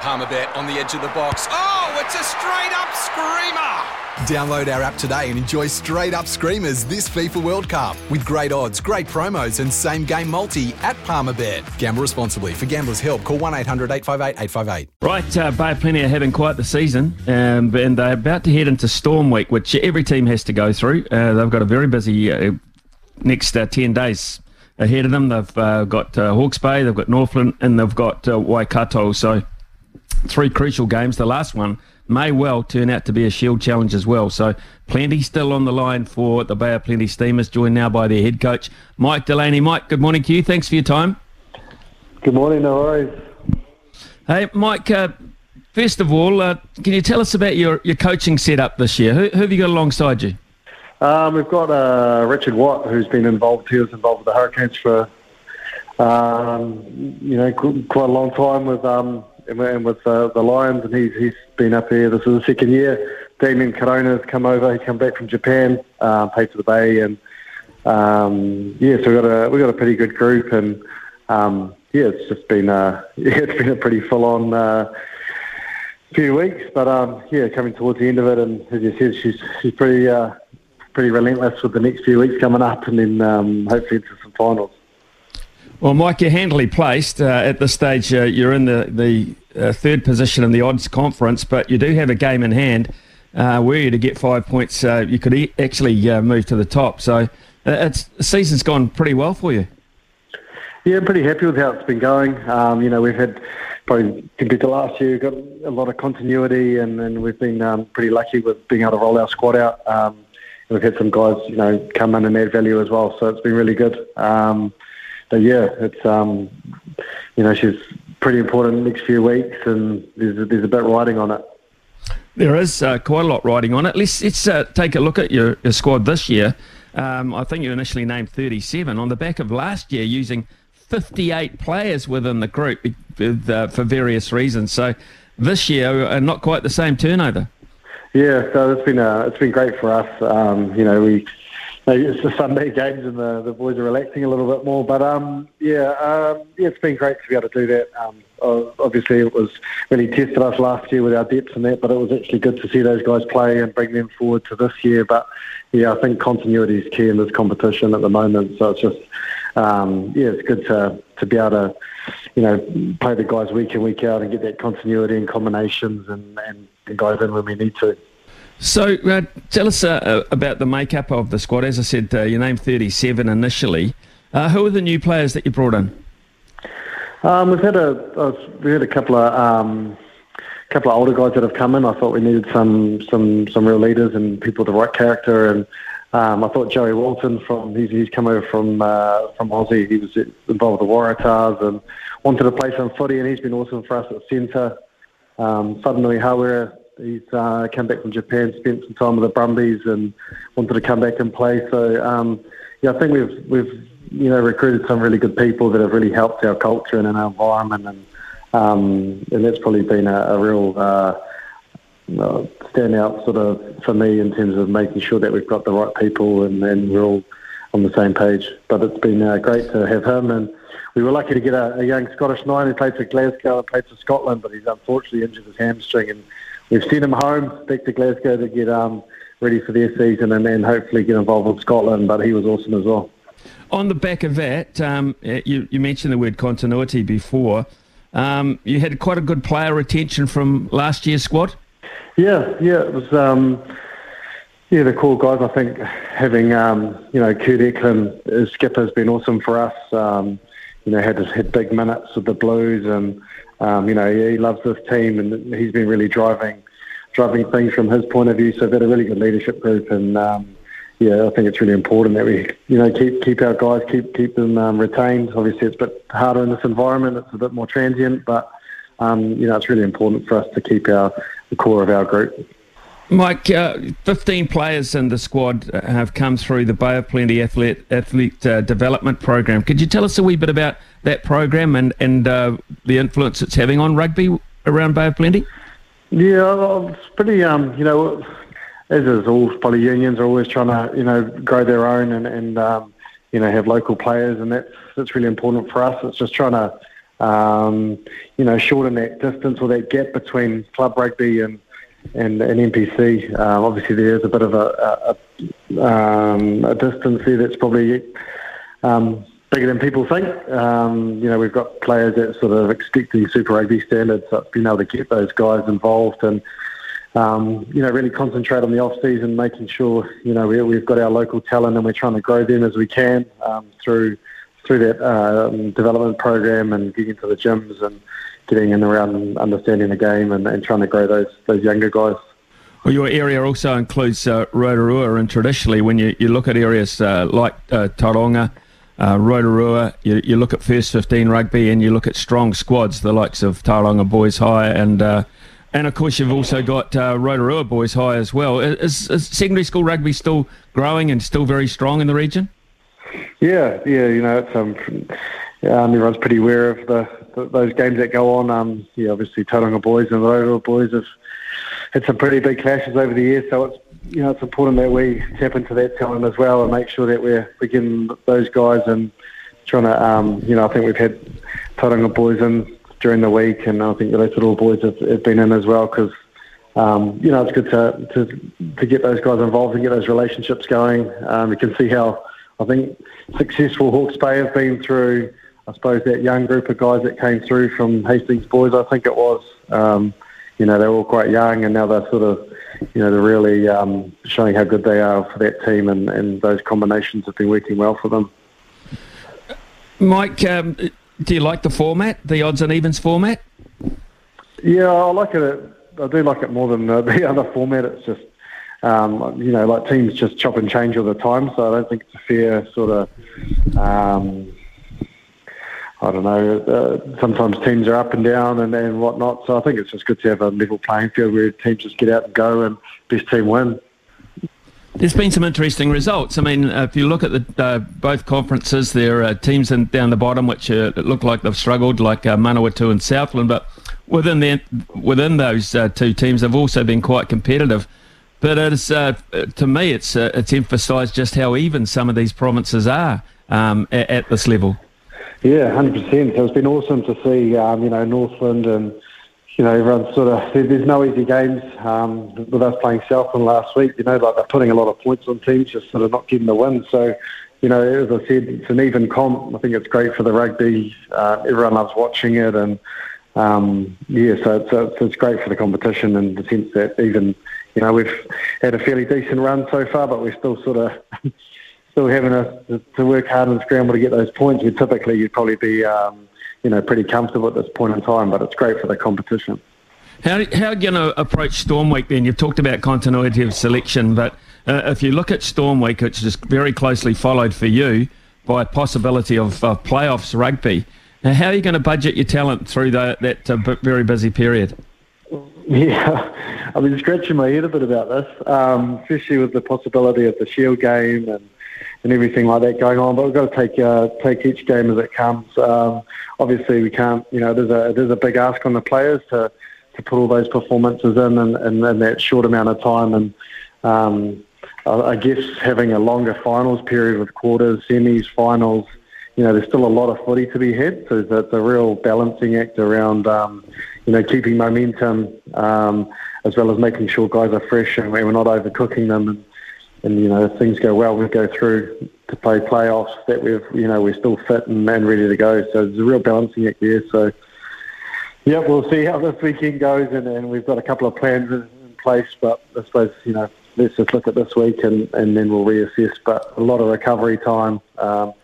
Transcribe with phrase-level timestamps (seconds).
[0.00, 1.46] Palmerbet on the edge of the box.
[1.50, 4.00] Oh, it's a straight up screamer!
[4.26, 8.50] Download our app today and enjoy straight up screamers this FIFA World Cup with great
[8.50, 11.78] odds, great promos, and same game multi at Palmerbet.
[11.78, 12.52] Gamble responsibly.
[12.54, 14.88] For gamblers' help, call 1 800 858 858.
[15.02, 18.68] Right, uh, Bay Plenty are having quite the season, um, and they're about to head
[18.68, 21.06] into Storm Week, which every team has to go through.
[21.10, 22.52] Uh, they've got a very busy uh,
[23.22, 24.40] next uh, 10 days
[24.78, 25.28] ahead of them.
[25.28, 29.12] They've uh, got uh, Hawke's Bay, they've got Northland, and they've got uh, Waikato.
[29.12, 29.42] So,
[30.26, 31.16] three crucial games.
[31.16, 34.30] The last one may well turn out to be a Shield challenge as well.
[34.30, 34.54] So,
[34.86, 38.22] plenty still on the line for the Bay of Plenty Steamers, joined now by their
[38.22, 39.60] head coach, Mike Delany.
[39.60, 40.42] Mike, good morning to you.
[40.42, 41.16] Thanks for your time.
[42.22, 43.18] Good morning, no worries.
[44.26, 45.08] Hey, Mike, uh,
[45.72, 49.14] first of all, uh, can you tell us about your, your coaching setup this year?
[49.14, 50.36] Who, who have you got alongside you?
[51.00, 53.70] Um, we've got uh, Richard Watt, who's been involved.
[53.70, 55.08] He was involved with the Hurricanes for,
[55.98, 56.84] um,
[57.22, 59.24] you know, quite a long time with um,
[59.58, 62.08] and with uh, the Lions, and he's he's been up here.
[62.08, 63.28] This is the second year.
[63.40, 64.72] Damien Corona has come over.
[64.72, 67.18] He come back from Japan, uh, played for the Bay, and
[67.84, 70.82] um, yeah, so we got a we got a pretty good group, and
[71.28, 74.54] um, yeah, it's just been uh, yeah, it's been a pretty full on.
[74.54, 74.92] Uh,
[76.14, 79.14] few weeks, but um, yeah, coming towards the end of it, and as you said,
[79.14, 80.34] she's she's pretty uh,
[80.92, 84.32] pretty relentless with the next few weeks coming up, and then um, hopefully into some
[84.32, 84.72] finals.
[85.80, 88.12] Well, Mike, you're handily placed uh, at this stage.
[88.12, 91.94] Uh, you're in the the uh, third position in the odds conference, but you do
[91.94, 92.92] have a game in hand.
[93.34, 96.56] Uh, were you to get five points, uh, you could e- actually uh, move to
[96.56, 97.00] the top.
[97.00, 97.28] So
[97.64, 99.66] it's the season's gone pretty well for you.
[100.84, 102.36] Yeah, I'm pretty happy with how it's been going.
[102.48, 103.40] Um, you know, we've had
[103.86, 107.60] probably compared to last year, we've got a lot of continuity, and, and we've been
[107.60, 109.86] um, pretty lucky with being able to roll our squad out.
[109.86, 110.24] Um,
[110.70, 113.40] we've had some guys, you know, come in and add value as well, so it's
[113.42, 114.06] been really good.
[114.16, 114.72] Um,
[115.28, 116.48] but yeah, it's um,
[117.36, 117.78] you know, she's
[118.20, 121.44] pretty important next few weeks, and there's a, there's a bit riding on it.
[122.36, 123.96] There is uh, quite a lot riding on it.
[123.96, 126.54] Let's let's uh, take a look at your, your squad this year.
[126.94, 131.58] Um, I think you initially named 37 on the back of last year using 58
[131.58, 132.80] players within the group
[133.16, 134.72] with, uh, for various reasons.
[134.72, 134.94] So
[135.38, 137.48] this year, uh, not quite the same turnover.
[138.12, 140.22] Yeah, so it's been uh, it's been great for us.
[140.22, 141.26] Um, you know, we
[141.94, 144.84] it's the Sunday games and the, the boys are relaxing a little bit more.
[144.84, 147.88] But um, yeah, um, yeah, it's been great to be able to do that.
[147.98, 148.22] Um,
[148.78, 149.50] obviously, it was
[149.90, 152.60] really tested us last year with our depth and that, but it was actually good
[152.62, 155.04] to see those guys play and bring them forward to this year.
[155.04, 155.28] But
[155.72, 158.58] yeah, I think continuity is key in this competition at the moment.
[158.58, 158.98] So it's just
[159.56, 161.74] um, yeah, it's good to to be able to
[162.34, 162.58] you know
[163.00, 166.68] play the guys week in week out and get that continuity and combinations and, and,
[166.86, 167.96] and guys in when we need to.
[168.62, 171.64] So, uh, tell us uh, uh, about the makeup of the squad.
[171.64, 173.94] As I said, uh, you named 37 initially.
[174.34, 176.04] Uh, who are the new players that you brought in?
[177.22, 179.96] Um, we've had a we had a couple of um,
[180.68, 181.86] couple of older guys that have come in.
[181.86, 185.50] I thought we needed some some some real leaders and people with the right character.
[185.50, 185.66] And
[186.12, 189.88] um, I thought Joey Walton from he's, he's come over from uh, from Aussie.
[189.88, 190.14] He was
[190.48, 191.80] involved with the Waratahs and
[192.24, 194.76] wanted to play some footy, and he's been awesome for us at centre.
[195.38, 199.80] Um, suddenly, Hawera He's uh, come back from Japan, spent some time with the Brumbies,
[199.86, 200.12] and
[200.56, 201.66] wanted to come back and play.
[201.70, 202.40] So um,
[202.82, 206.12] yeah, I think we've we've you know recruited some really good people that have really
[206.12, 208.06] helped our culture and our environment, and
[208.52, 211.18] um, and that's probably been a, a real uh,
[212.18, 215.72] uh, standout sort of for me in terms of making sure that we've got the
[215.72, 216.60] right people and,
[216.90, 217.22] we're all
[217.72, 218.48] on the same page.
[218.68, 220.52] But it's been uh, great to have him, and
[220.94, 223.66] we were lucky to get a, a young Scottish nine who played for Glasgow and
[223.66, 226.24] played for Scotland, but he's unfortunately injured his hamstring and
[226.70, 229.02] we've sent him home back to Glasgow to get um,
[229.40, 232.08] ready for their season and then hopefully get involved with Scotland.
[232.08, 233.10] But he was awesome as well.
[233.70, 237.66] On the back of that, um, you, you, mentioned the word continuity before.
[238.12, 241.54] Um, you had quite a good player retention from last year's squad.
[242.16, 243.12] Yeah, yeah, it was.
[243.12, 243.62] Um,
[244.70, 245.40] yeah, the cool guys.
[245.40, 249.92] I think having um, you know Kurt Eklund as skipper has been awesome for us.
[249.92, 250.40] Um,
[250.84, 253.20] you know, had had big minutes with the Blues and
[253.60, 256.62] um, you know, he loves this team, and he's been really driving
[257.12, 258.52] driving things from his point of view.
[258.52, 260.56] So we've got a really good leadership group, and um,
[260.98, 264.14] yeah, I think it's really important that we, you know, keep keep our guys, keep
[264.14, 265.32] keep them um, retained.
[265.34, 268.50] Obviously, it's a bit harder in this environment; it's a bit more transient, but
[268.98, 271.12] um, you know, it's really important for us to keep our
[271.50, 272.46] the core of our group.
[273.10, 277.84] Mike, uh, 15 players in the squad have come through the Bay of Plenty Athlete,
[277.90, 279.62] athlete uh, Development Program.
[279.62, 283.42] Could you tell us a wee bit about that program and, and uh, the influence
[283.42, 285.44] it's having on rugby around Bay of Plenty?
[286.10, 288.24] Yeah, it's pretty, um, you know,
[288.90, 292.26] as is all probably unions are always trying to, you know, grow their own and,
[292.28, 292.94] and um,
[293.32, 295.98] you know, have local players, and that's, that's really important for us.
[296.04, 297.98] It's just trying to, um,
[298.36, 301.60] you know, shorten that distance or that gap between club rugby and
[302.14, 303.38] and, and NPC.
[303.38, 308.02] Um, obviously, there is a bit of a, a, um, a distance there that's probably
[308.82, 310.26] um, bigger than people think.
[310.48, 314.66] Um, you know, we've got players that sort of expecting Super Rugby standards, so being
[314.66, 316.42] able to get those guys involved and.
[317.16, 320.84] Um, you know, really concentrate on the off season, making sure you know we, have
[320.84, 324.16] got our local talent and we're trying to grow them as we can um, through
[324.64, 328.00] through that development program and getting to the gyms and
[328.50, 331.88] getting in around and understanding the game and, and trying to grow those those younger
[331.88, 332.16] guys.
[332.84, 337.00] Well, your area also includes uh, Rotorua, and traditionally, when you, you look at areas
[337.00, 338.50] uh, like uh, Tauranga,
[338.98, 343.02] uh, Rotorua, you, you look at first 15 rugby and you look at strong squads,
[343.02, 345.24] the likes of Tauranga Boys High, and uh,
[345.72, 348.60] and of course, you've also got uh, Rotorua Boys High as well.
[348.60, 352.48] Is, is secondary school rugby still growing and still very strong in the region?
[353.40, 354.76] Yeah, yeah, you know, it's um,
[355.70, 358.50] um, everyone's pretty aware of the, those games that go on.
[358.50, 361.06] Um, yeah, obviously Tauranga boys and Rotorua boys have
[361.92, 363.78] had some pretty big clashes over the years, so it's
[364.08, 367.06] you know it's important that we tap into that talent as well and make sure
[367.06, 369.10] that we're, we're getting those guys and
[369.66, 371.20] trying to um, you know I think we've had
[371.76, 375.38] Tauranga boys in during the week, and I think the Little boys have, have been
[375.38, 376.12] in as well because.
[376.76, 380.06] Um, you know, it's good to, to to get those guys involved and get those
[380.06, 381.12] relationships going.
[381.26, 382.24] Um, you can see how
[382.60, 382.96] I think
[383.36, 385.34] successful Hawke's Bay have been through
[385.70, 389.06] I suppose that young group of guys that came through from Hastings Boys, I think
[389.06, 390.12] it was, um,
[390.58, 392.52] you know, they're all quite young and now they're sort of,
[392.92, 396.42] you know, they're really um, showing how good they are for that team and, and
[396.42, 398.32] those combinations have been working well for them.
[400.00, 400.76] Mike, um,
[401.22, 403.40] do you like the format, the odds and evens format?
[404.64, 405.72] Yeah, I like it.
[406.02, 407.84] I do like it more than the, the other format.
[407.84, 408.22] It's just,
[408.82, 411.52] um, you know, like teams just chop and change all the time.
[411.54, 414.52] So I don't think it's a fair sort of um,
[416.02, 416.60] I don't know.
[416.60, 419.46] Uh, sometimes teams are up and down and, and whatnot.
[419.46, 421.98] So I think it's just good to have a level playing field where teams just
[421.98, 423.78] get out and go and best team win.
[424.94, 426.36] There's been some interesting results.
[426.36, 429.86] I mean, uh, if you look at the uh, both conferences, there are teams in,
[429.86, 433.48] down the bottom which uh, look like they've struggled, like uh, Manawatu and Southland.
[433.48, 433.68] But
[434.08, 434.60] within the,
[434.94, 437.86] within those uh, two teams, they've also been quite competitive.
[438.40, 439.14] But it's, uh,
[439.54, 444.08] to me, it's it's emphasised just how even some of these provinces are um, at,
[444.08, 444.78] at this level.
[445.42, 446.36] Yeah, hundred percent.
[446.36, 448.92] It's been awesome to see, um, you know, Northland and
[449.56, 453.74] you know everyone's sort of there's no easy games um, with us playing Southland last
[453.74, 453.92] week.
[453.96, 456.28] You know, like they're putting a lot of points on teams, just sort of not
[456.28, 456.84] getting the win.
[456.90, 457.14] So,
[457.62, 459.54] you know, as I said, it's an even comp.
[459.54, 460.94] I think it's great for the rugby.
[461.10, 462.78] Uh, everyone loves watching it, and
[463.34, 467.34] um, yeah, so it's, it's it's great for the competition in the sense that even
[467.74, 468.12] you know we've
[468.60, 470.92] had a fairly decent run so far, but we're still sort of
[471.92, 474.62] still having to, to work hard and scramble to get those points.
[474.64, 476.28] You typically you'd probably be um,
[476.62, 479.60] you know pretty comfortable at this point in time, but it's great for the competition.
[480.22, 482.24] How how are you going to approach Storm Week then?
[482.24, 484.34] You've talked about continuity of selection, but
[484.66, 488.08] uh, if you look at Storm Week, it's just very closely followed for you
[488.46, 490.84] by possibility of uh, playoffs rugby.
[491.22, 494.30] Now, how are you going to budget your talent through the, that uh, very busy
[494.30, 494.76] period?
[495.68, 500.24] Yeah, I've been scratching my head a bit about this, um, especially with the possibility
[500.24, 501.48] of the Shield game and
[502.02, 503.16] and everything like that going on.
[503.16, 505.56] But we've got to take uh, take each game as it comes.
[505.58, 506.02] Um,
[506.38, 507.26] obviously, we can't.
[507.30, 509.50] You know, there's a there's a big ask on the players to
[509.94, 513.14] to put all those performances in in, in, in that short amount of time.
[513.14, 513.34] And
[513.84, 514.44] um,
[514.86, 518.86] I, I guess having a longer finals period with quarters, semis, finals.
[519.36, 521.94] You know, there's still a lot of footy to be had, so it's a real
[521.94, 523.64] balancing act around, um,
[524.04, 526.10] you know, keeping momentum um,
[526.44, 529.28] as well as making sure guys are fresh and we're not overcooking them.
[529.28, 529.44] And,
[530.02, 533.14] and you know if things go well, we go through to play playoffs.
[533.26, 535.62] That we've you know we're still fit and, and ready to go.
[535.72, 537.02] So there's a real balancing act there.
[537.10, 537.32] So
[538.44, 541.50] yeah, we'll see how this weekend goes, and, and we've got a couple of plans
[541.50, 542.28] in, in place.
[542.40, 545.64] But I suppose you know let's just look at this week and, and then we'll
[545.64, 546.16] reassess.
[546.24, 547.80] But a lot of recovery time.
[547.98, 548.34] Um,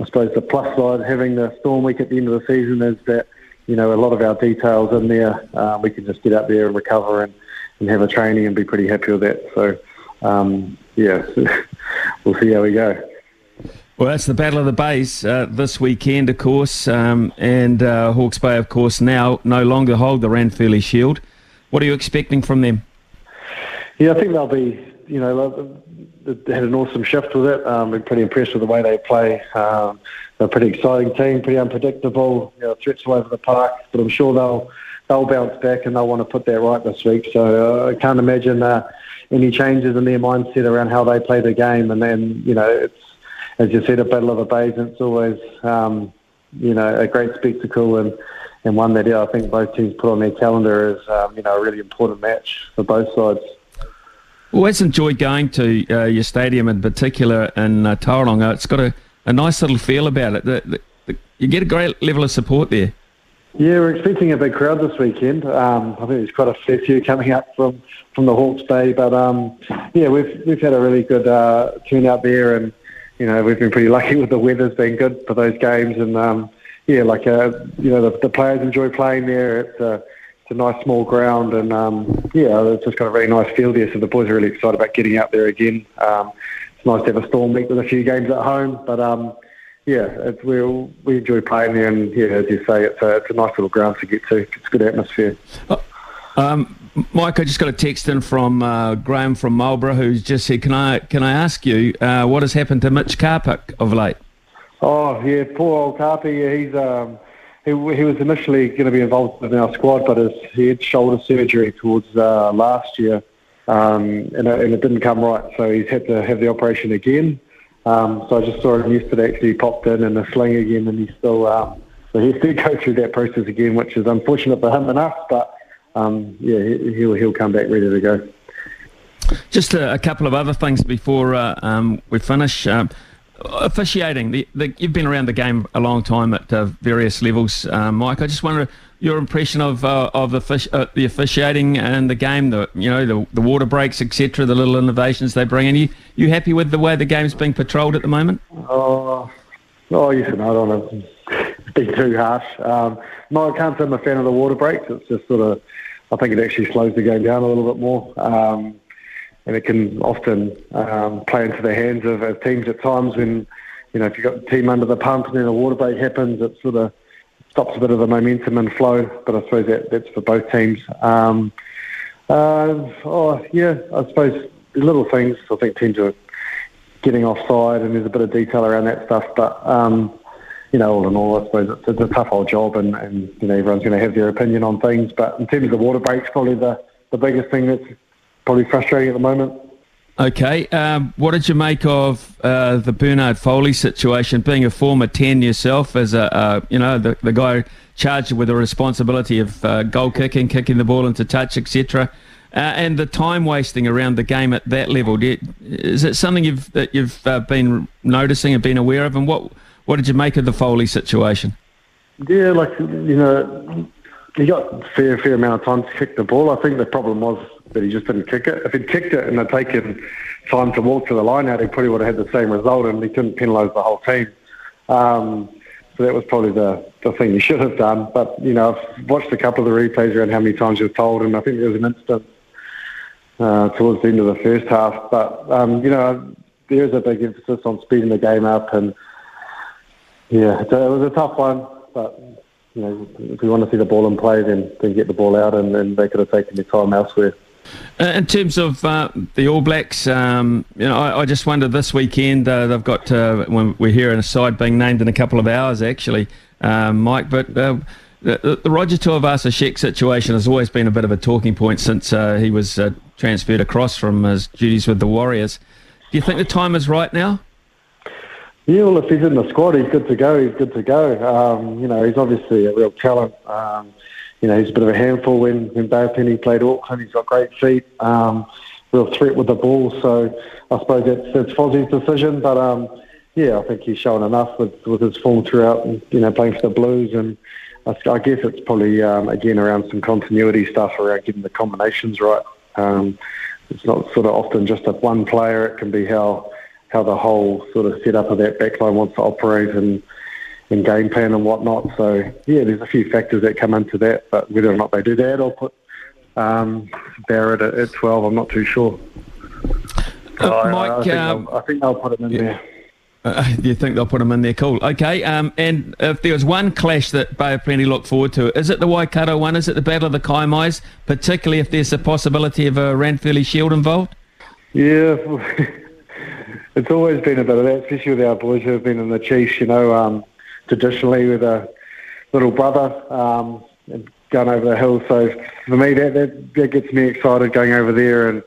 [0.00, 2.82] I suppose the plus side having the storm week at the end of the season
[2.82, 3.26] is that
[3.66, 5.48] you know a lot of our details in there.
[5.54, 7.34] Uh, we can just get out there and recover and,
[7.80, 9.42] and have a training and be pretty happy with that.
[9.54, 9.78] So
[10.22, 11.26] um, yeah,
[12.24, 13.00] we'll see how we go.
[13.98, 18.12] Well, that's the Battle of the Bays uh, this weekend, of course, um, and uh,
[18.12, 21.20] Hawke's Bay, of course, now no longer hold the Ranfurly Shield.
[21.70, 22.84] What are you expecting from them?
[23.98, 24.88] Yeah, I think they'll be.
[25.06, 25.78] You know,
[26.24, 27.66] they had an awesome shift with it.
[27.66, 29.42] Um, been pretty impressed with the way they play.
[29.54, 30.00] Um,
[30.38, 32.52] they're a pretty exciting team, pretty unpredictable.
[32.56, 34.70] You know, threats all over the park, but I'm sure they'll
[35.08, 37.28] they'll bounce back and they'll want to put that right this week.
[37.32, 38.90] So uh, I can't imagine uh,
[39.32, 41.90] any changes in their mindset around how they play the game.
[41.90, 43.02] And then you know, it's
[43.58, 44.74] as you said, a battle of the bays.
[44.76, 46.12] It's always um,
[46.52, 48.16] you know a great spectacle and
[48.64, 51.42] and one that yeah, I think both teams put on their calendar as um, you
[51.42, 53.40] know a really important match for both sides.
[54.52, 58.52] Always enjoyed going to uh, your stadium in particular in uh, Tauranga.
[58.52, 60.44] It's got a, a nice little feel about it.
[60.44, 62.92] The, the, the, you get a great level of support there.
[63.54, 65.44] Yeah, we're expecting a big crowd this weekend.
[65.44, 67.82] Um, I think there's quite a fair few coming up from,
[68.14, 69.58] from the Hawke's Bay, but um,
[69.92, 72.72] yeah, we've we've had a really good uh, turnout there, and
[73.18, 76.16] you know we've been pretty lucky with the weather's been good for those games, and
[76.16, 76.48] um,
[76.86, 79.60] yeah, like uh, you know the, the players enjoy playing there.
[79.60, 80.02] It's a,
[80.42, 83.74] it's a nice small ground, and um, yeah, it's just got a very nice feel
[83.74, 83.92] there.
[83.92, 85.84] So the boys are really excited about getting out there again.
[85.98, 86.32] Um,
[86.74, 89.34] it's nice to have a storm week with a few games at home, but um,
[89.86, 93.30] yeah, it's, we we enjoy playing there, and yeah, as you say, it's a, it's
[93.30, 94.36] a nice little ground to get to.
[94.36, 95.36] It's a good atmosphere.
[95.68, 95.82] Oh,
[96.36, 96.76] um,
[97.12, 100.62] Mike, I just got a text in from uh, Graham from Marlborough, who's just said,
[100.62, 104.16] "Can I can I ask you uh, what has happened to Mitch Karpik of late?"
[104.80, 106.38] Oh yeah, poor old Carpy.
[106.38, 107.18] Yeah, he's um,
[107.64, 110.82] he, he was initially going to be involved in our squad, but his, he had
[110.82, 113.20] shoulder surgery towards uh, last year,
[113.66, 116.92] um, and, it, and it didn't come right, so he's had to have the operation
[116.92, 117.40] again.
[117.84, 120.98] Um, so I just saw him yesterday actually popped in in a sling again, and
[120.98, 124.70] he's still um, so he has go through that process again, which is unfortunate for
[124.70, 125.14] him and us.
[125.28, 125.54] But
[125.94, 128.28] um, yeah, he'll he'll come back ready to go.
[129.50, 132.66] Just a, a couple of other things before uh, um, we finish.
[132.66, 132.90] Um,
[133.44, 137.66] officiating, the, the, you've been around the game a long time at uh, various levels,
[137.66, 138.20] uh, Mike.
[138.20, 138.68] I just wonder
[139.02, 142.88] your impression of uh, of the, fish, uh, the officiating and the game, the you
[142.88, 145.74] know the, the water breaks, etc., the little innovations they bring in.
[145.74, 148.40] You you happy with the way the game's being patrolled at the moment?
[148.68, 149.28] Oh,
[149.90, 150.50] oh yes and no.
[150.50, 152.44] I don't want to be too harsh.
[152.60, 152.98] Um,
[153.30, 154.84] no, I can't say I'm a fan of the water breaks.
[154.88, 155.60] It's just sort of,
[156.12, 158.12] I think it actually slows the game down a little bit more.
[158.20, 158.80] Um,
[159.46, 163.46] and it can often um, play into the hands of, of teams at times when,
[163.92, 165.98] you know, if you've got the team under the pump and then a water break
[165.98, 166.92] happens, it sort of
[167.50, 169.04] stops a bit of the momentum and flow.
[169.26, 170.80] But I suppose that, that's for both teams.
[171.00, 171.52] Um,
[172.28, 175.36] uh, oh, yeah, I suppose little things.
[175.50, 176.14] I think teams are
[177.02, 179.26] getting offside and there's a bit of detail around that stuff.
[179.34, 180.18] But, um,
[180.70, 183.36] you know, all in all, I suppose it's, it's a tough old job and, and
[183.42, 185.12] you know, everyone's going to have their opinion on things.
[185.12, 187.84] But in terms of the water breaks, probably the, the biggest thing that's
[188.44, 189.60] probably frustrating at the moment.
[190.18, 194.42] Okay, um, what did you make of uh, the Bernard Foley situation?
[194.42, 198.48] Being a former ten yourself, as a uh, you know the, the guy charged with
[198.48, 202.10] the responsibility of uh, goal kicking, kicking the ball into touch, etc.,
[202.54, 205.22] uh, and the time wasting around the game at that level.
[205.22, 209.16] You, is it something you've that you've uh, been noticing and been aware of?
[209.16, 209.50] And what
[209.86, 211.56] what did you make of the Foley situation?
[212.28, 213.88] Yeah, like you know,
[214.36, 216.50] he got a fair fair amount of time to kick the ball.
[216.50, 217.38] I think the problem was
[217.72, 218.62] but he just didn't kick it.
[218.64, 220.02] If he'd kicked it and had taken
[220.50, 222.86] time to walk to the line out, he probably would have had the same result
[222.86, 224.28] and he couldn't penalise the whole team.
[224.88, 225.48] Um,
[225.96, 228.08] so that was probably the, the thing he should have done.
[228.12, 230.84] But, you know, I've watched a couple of the replays around how many times he
[230.84, 232.26] was told, and I think there was an instance
[233.38, 235.10] uh, towards the end of the first half.
[235.10, 236.34] But, um, you know,
[236.68, 238.94] there is a big emphasis on speeding the game up, and,
[240.30, 241.66] yeah, so it was a tough one.
[241.92, 242.18] But,
[242.74, 245.12] you know, if we want to see the ball in play, then, then get the
[245.12, 247.34] ball out, and, and they could have taken their time elsewhere.
[248.00, 251.68] Uh, in terms of uh, the All Blacks, um, you know, I, I, just wonder
[251.68, 255.08] this weekend uh, they've got uh, when we're here in a side being named in
[255.08, 256.26] a couple of hours actually,
[256.60, 257.30] um, Mike.
[257.30, 257.76] But uh,
[258.22, 262.12] the, the, Roger Tuivasa-Sheck situation has always been a bit of a talking point since
[262.12, 262.78] uh, he was
[263.16, 265.58] transferred across from his duties with the Warriors.
[266.10, 267.40] Do you think the time is right now?
[268.66, 270.40] Yeah, well, if he's in the squad, he's good to go.
[270.40, 271.18] He's good to go.
[271.24, 273.34] Um, you know, he's obviously a real talent.
[273.46, 273.92] Um,
[274.42, 277.00] you know, he's a bit of a handful when, when Penny played Auckland.
[277.00, 278.44] He's got great feet, um,
[278.90, 279.90] real threat with the ball.
[280.02, 280.36] So
[280.70, 282.40] I suppose that's, that's Fozzie's decision.
[282.40, 282.88] But, um,
[283.36, 286.62] yeah, I think he's shown enough with, with his form throughout, you know, playing for
[286.62, 287.14] the Blues.
[287.14, 287.38] And
[287.86, 292.20] I, I guess it's probably, um, again, around some continuity stuff, around getting the combinations
[292.20, 292.42] right.
[292.74, 293.18] Um,
[293.70, 295.66] it's not sort of often just a one player.
[295.66, 296.50] It can be how
[296.88, 300.02] how the whole sort of setup of that backline wants to operate and
[300.72, 301.88] and game plan and whatnot.
[301.96, 302.14] So
[302.46, 305.14] yeah, there's a few factors that come into that, but whether or not they do
[305.16, 305.74] that or put
[306.36, 306.88] um,
[307.28, 308.98] Barrett at, at 12, I'm not too sure.
[310.40, 312.38] Uh, Mike, I, I, think um, I, think they'll put him in yeah.
[312.38, 312.60] there.
[313.24, 314.54] Uh, you think they'll put them in there?
[314.54, 314.80] Cool.
[314.82, 315.22] Okay.
[315.22, 318.68] Um, and if there was one clash that Bay of Plenty look forward to, is
[318.68, 319.54] it the Waikato one?
[319.54, 320.80] Is it the Battle of the Kaimais?
[321.06, 324.16] Particularly if there's a possibility of a Ranfurly Shield involved?
[324.72, 325.16] Yeah,
[326.74, 329.10] it's always been a bit of that, especially with our boys who have been in
[329.10, 329.60] the Chiefs.
[329.60, 330.24] You know, um,
[330.72, 331.68] traditionally with a
[332.32, 335.02] little brother um, and going over the hill.
[335.06, 335.28] So
[335.66, 338.42] for me, that, that that gets me excited going over there and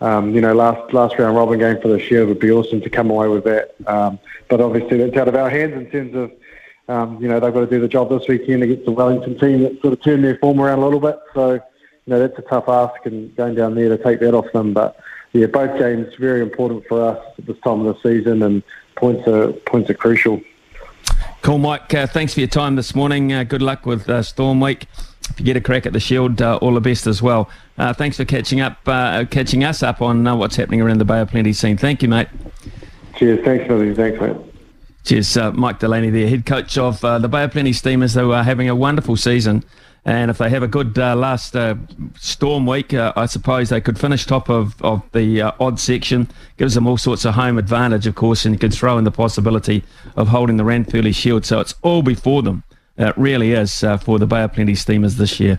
[0.00, 2.90] um, you know, last last round robin game for this year would be awesome to
[2.90, 3.74] come away with that.
[3.86, 4.18] Um,
[4.48, 6.32] but obviously, that's out of our hands in terms of,
[6.88, 9.62] um, you know, they've got to do the job this weekend against the Wellington team
[9.62, 11.18] that sort of turned their form around a little bit.
[11.34, 11.60] So, you
[12.06, 14.74] know, that's a tough ask and going down there to take that off them.
[14.74, 14.98] But
[15.32, 18.62] yeah, both games very important for us at this time of the season, and
[18.96, 20.40] points are points are crucial.
[21.42, 21.94] Cool, Mike.
[21.94, 23.32] Uh, thanks for your time this morning.
[23.32, 24.86] Uh, good luck with uh, Storm Week
[25.30, 27.50] if you get a crack at the Shield, uh, all the best as well.
[27.78, 31.04] Uh, thanks for catching up, uh, catching us up on uh, what's happening around the
[31.04, 31.76] Bay of Plenty scene.
[31.76, 32.28] Thank you, mate.
[33.16, 33.44] Cheers.
[33.44, 33.94] Thanks, Billy.
[33.94, 34.36] Thanks, mate.
[35.04, 38.32] Cheers, uh, Mike Delany, there, head coach of uh, the Bay of Plenty Steamers, who
[38.32, 39.64] are having a wonderful season.
[40.06, 41.74] And if they have a good uh, last uh,
[42.16, 46.30] storm week, uh, I suppose they could finish top of, of the odd section.
[46.58, 49.10] Gives them all sorts of home advantage, of course, and you could throw in the
[49.10, 49.82] possibility
[50.14, 51.44] of holding the Ranfurly Shield.
[51.44, 52.62] So it's all before them.
[52.96, 55.58] It really is uh, for the Bay of Plenty Steamers this year.